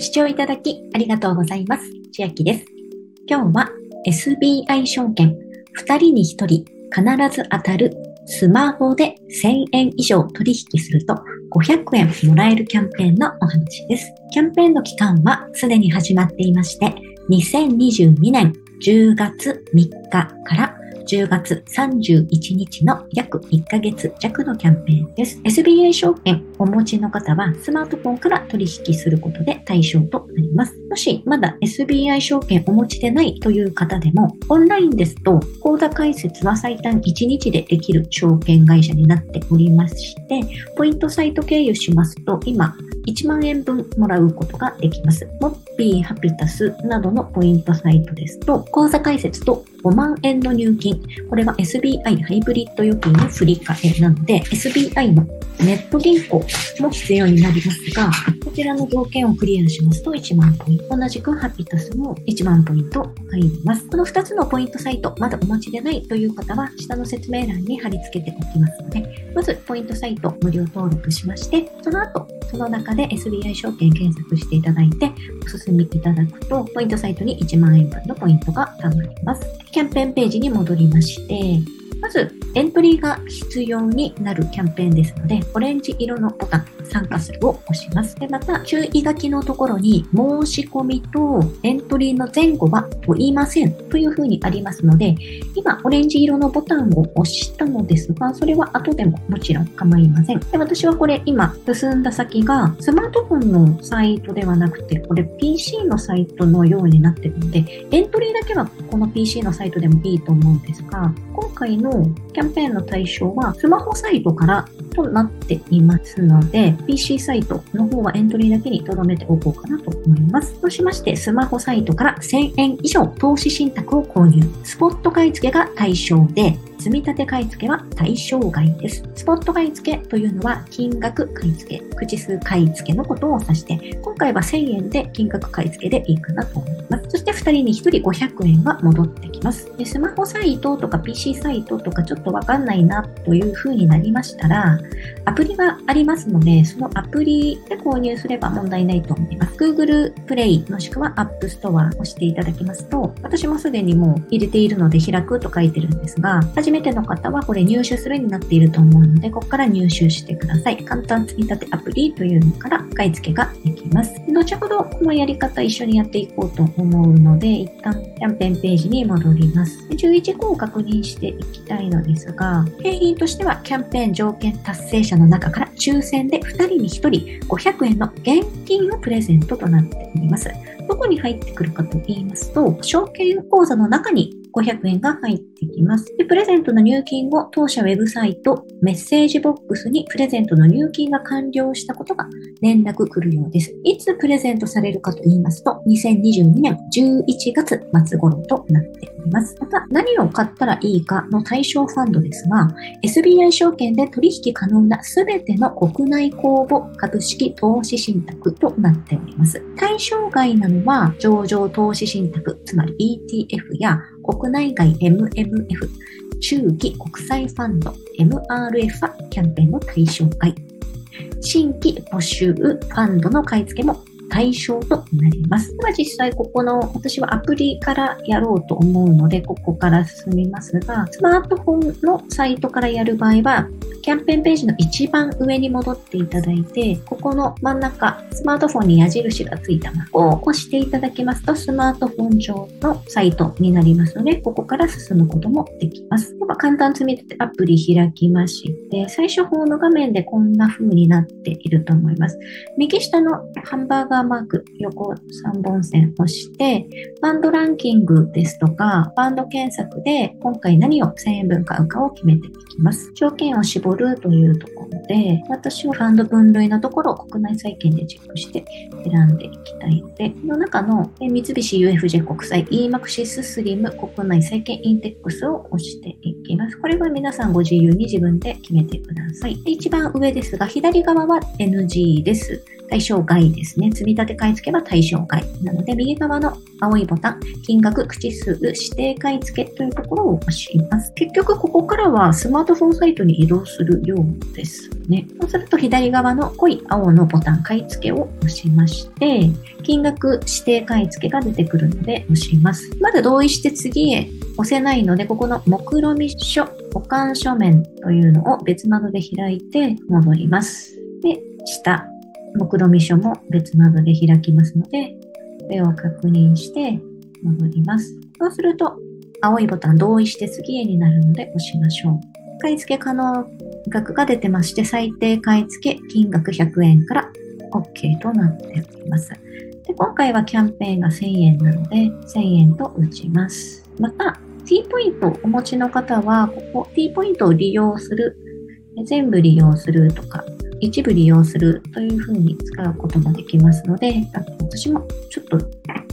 [0.00, 1.84] 視聴いただきありがとうございます。
[2.10, 2.64] 千秋です。
[3.26, 3.68] 今日は
[4.08, 5.36] SBI 証券
[5.78, 11.14] 2人に1人必ず当たるスマホで1000円以上取引すると
[11.54, 14.10] 500円もらえるキャンペーンのお話です。
[14.32, 16.94] キャンペーンの期間はすでに始まっていまして、
[17.28, 20.79] 2022年10月3日から
[21.10, 25.40] 10月31日の約1ヶ月弱のキャンペーンです。
[25.42, 30.78] SBI 証券お持ちの方はスマートフォンから取引することで対象となります。
[30.88, 40.40] もしまだ SBI 証券お持ちでないという方でも、オンラインですと口座開設は最短1日でできる証券会社になっておりまして、
[40.76, 45.28] ポイントサイト経由しますと今1万円分もらうことができます。
[45.40, 55.26] モッピー、ハピタスなどのポイントサイトですと、口座開設と5万円の入金、これは SBI ハイブリッド預金の振り替えなので、SBI の
[55.60, 56.44] ネット銀行
[56.80, 58.10] も必要になりますが、
[58.60, 60.94] ちらの条件をクリアしますと1万ポイント。
[60.94, 63.88] 同じくハピタスも1万ポイント入ります。
[63.88, 75.10] この2つのポイントサイト、まだお持ちでないという方は、下の説明欄に貼り付けておきますので、まずポイントサイト無料登録しまして、その後、その中で SBI 証券検索していただいて、
[75.42, 79.42] お進みいただくと、ポイントサイトに1万円分のポイントが貯まります。
[79.72, 81.79] キャンペーンページに戻りまして、
[82.10, 88.16] ずエントリーが必要になるキャンペーンですので、オレンジ色のボタン、参加するを押します。
[88.16, 95.14] で、また、注意書きのところに、申し込みとエントリーの前後は問いませんというふうにありますので、
[95.54, 100.40] 今、オレンジ色のボタンを押したのですが、それは後でももちろん構いません。
[100.40, 120.56] で、私はこれ今、進んだ先が、スマートフォンのサイトではなくて、これ PC のサイトのようになってるので、エントリーだけはこの PC のサイトでもいいと思うんですが、今回のキャンペーンの対象は、スマホサイトからとなっていますので、PC サイトの方はエントリーだけに留めておこうかなと思います。
[120.60, 124.42] そうしまして、スマホサイトから1000円以上投資信託を購入。
[124.64, 129.04] スポット買い付けが対象で、積み立て買い付けは対象外です。
[129.14, 137.10] スポット買い付けというのは金額買い付け、口数買い付けのことを指して、今回は1000円で金額買い付けでいいかなと思います。
[137.10, 139.70] そして2人に1人500円が戻ってます。
[139.76, 144.78] でスマホサイトとか PC サイトとかちょっとわかんないなという風になりましたら、
[145.24, 149.54] アプリがありますので、そのアプリで購入すれば問題ないと思います。
[149.54, 160.84] Google Play もしくは App Store を押していただきますと、私もすでにもう入れているので開くと書いてるんですが、初めての方はこれ入手するになっていると思うので、ここから入手してください。
[160.84, 164.19] 簡単積み立てアプリというのから買い付けができます。
[164.32, 169.88] 後ほどこのやり方一緒にやっていこうと思うので、一旦キャンペーンページに戻ります。
[169.96, 177.08] 注意事項を確認していきたいのですが、景品としてはキャンペーン条件達成者の中から抽選で2人に1人
[177.46, 180.50] 500円の現金をプレゼントとなっております。
[180.88, 186.14] どこに入ってくるかと言いますと、証券口座の中に500円が入ってきます。
[186.16, 192.26] で、プレゼントの入金後、当社ウェブサイト、メッセージボックスにプレゼントの入金が完了したことが
[192.60, 193.74] 連絡来るようです。
[193.84, 197.24] いつプレゼントされるかと言いますと、2022年11
[197.54, 199.56] 月末頃となっております。
[199.60, 202.68] また、何を買ったらいいかの対象ファンドですが、
[203.04, 209.62] SBI 証券で取引可能なすべての国内公募株式投資信託となっております。
[209.76, 213.98] 対象外なのは、上場投資信託、つまり ETF や
[214.30, 215.88] 国内外 MMF、
[216.40, 220.54] 中期国際ファンド MRF はキャンペーンの対象外。
[221.40, 225.76] 新規募集ファンドの買い付けも対象となります。
[225.76, 233.68] では実際ここの私はアプリからやろうと思うのでここから進みますがスマートフォンのサイトからやる場合は
[234.02, 246.36] キャンペーンページの一番上に戻っていただいて、ここの真ん中、スマートフォンに矢印がついた箱を押していただきますと、スマートフォン上のサイトになりますので、ここから進むこともできます。
[246.38, 252.38] では簡単積み立てアプリ開きまして、最初方の画面でこんな風になっていると思います。
[252.78, 256.86] 右下のハンバーガーマーク、横3本線押して、
[257.20, 263.10] バンドランキングですとか、バンド検索で今回何を1000円分買うかを決めていきます。
[263.14, 268.64] 条件を絞るというところで、私はファンド分類のところを国内債券でチェックして
[269.04, 276.78] 選んでいきたいので、この中の三菱 UFJ 国債 EMAXIS スリム国内債券インテックスを押していきます。
[276.78, 279.52] これは皆さんご自由に自分で決めてください。
[279.66, 282.62] 一番上ですが、左側は NG です。
[282.90, 283.90] 対象外ですね。
[283.92, 285.44] 積立買い付けは対象外。
[285.62, 291.12] なので、右側の青いボタン、金額、口数、指定買い付けというところを押します。
[291.14, 295.26] 結局、ここからはスマートフォンサイトに移動するようですね。
[295.40, 299.48] そうすると、左側の濃い青のボタン、買い付けを押しまして、
[299.84, 302.90] 金額、指定買い付けが出てくるので押します。
[303.00, 304.28] まだ同意して次へ
[304.58, 310.96] 押せないので、ここの目論見書、保管書面というのを別窓で開いて戻ります。
[311.22, 312.06] で、下、
[312.56, 315.14] 目論見書も別窓で開きますので、
[315.60, 316.98] これを確認して
[317.42, 318.14] 戻ります。
[318.38, 318.96] そうすると、
[319.42, 322.20] 青いボタン同意して次へになるので押しましょう。
[322.60, 323.46] 買い付け可能
[323.88, 327.32] 額が出てまして、最低買い付け金額100円から
[327.72, 329.30] OK となっております。
[329.86, 333.88] で今回はキャンペーンが1000円なので、1000円と打ちます。
[333.98, 338.36] また、T ポイントをお持ちの方は、ここ T ポイントを利用する、
[339.04, 340.44] 全部利用するとか、
[340.80, 344.14] 一部利用するというふうに使うこともできますので、
[344.60, 345.58] 私もちょっと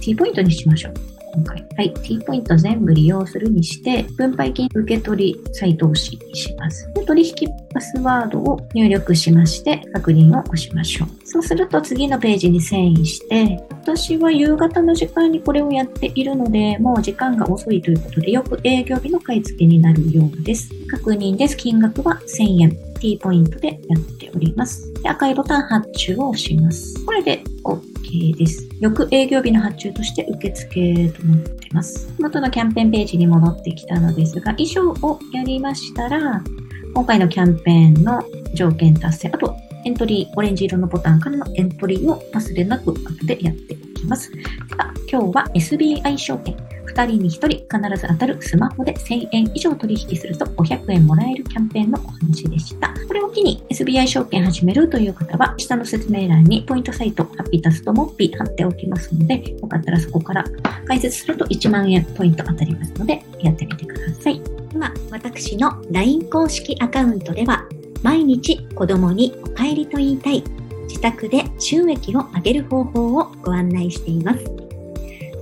[0.00, 0.94] T ポイントにしましょう。
[1.36, 1.66] 今回。
[1.76, 1.94] はい。
[2.02, 6.90] T ポイント全部利用するにして、分配金受取再投資にします。
[6.94, 11.08] で取引パスワードを入力しまして、確認を押しましょう。
[11.26, 20.70] そうすると次のページに遷移して、私は夕方の時間にこれをやっているので、もう時間が遅いということで、よく営業日の買い付けになるようです。
[20.88, 21.56] 確認です。
[21.56, 22.85] 金額は1000円。
[22.98, 24.92] T ポイントでやっております。
[25.02, 27.04] で赤いボタン発注を押します。
[27.04, 28.68] これで OK です。
[28.80, 32.12] 翌営業日の発注として受付となってます。
[32.18, 36.42] 元のキャンペーンページに戻ってきたのですが、以上をやりましたら、
[36.94, 38.22] 今回のキャンペーンの
[38.54, 39.54] 条件達成、あと
[39.84, 44.32] エントリー、オレンジ色のボタンからのエントリーを忘れなく後でやっていきます。
[44.32, 44.42] で
[44.76, 46.56] は今日は SBI 証券
[46.96, 52.94] 2人に1人必ず当たるスマホで1000円以上取引すると500円もらえるキャンペーンのお話でした。
[53.06, 60.44] これを機に SBI 証券始めるという方は、下の説明欄にポイントサイト、ハッピータスとモッピー貼っておきますので、よかったらそこから
[60.86, 64.40] 解説すると1万円ポイント当たりますので、やってみてください。
[64.72, 67.66] では、私の LINE 公式アカウントでは、
[68.02, 70.42] 毎日子供にお帰りと言いたい、
[70.88, 74.55] 自宅で収益を上げる方法をご案内しています。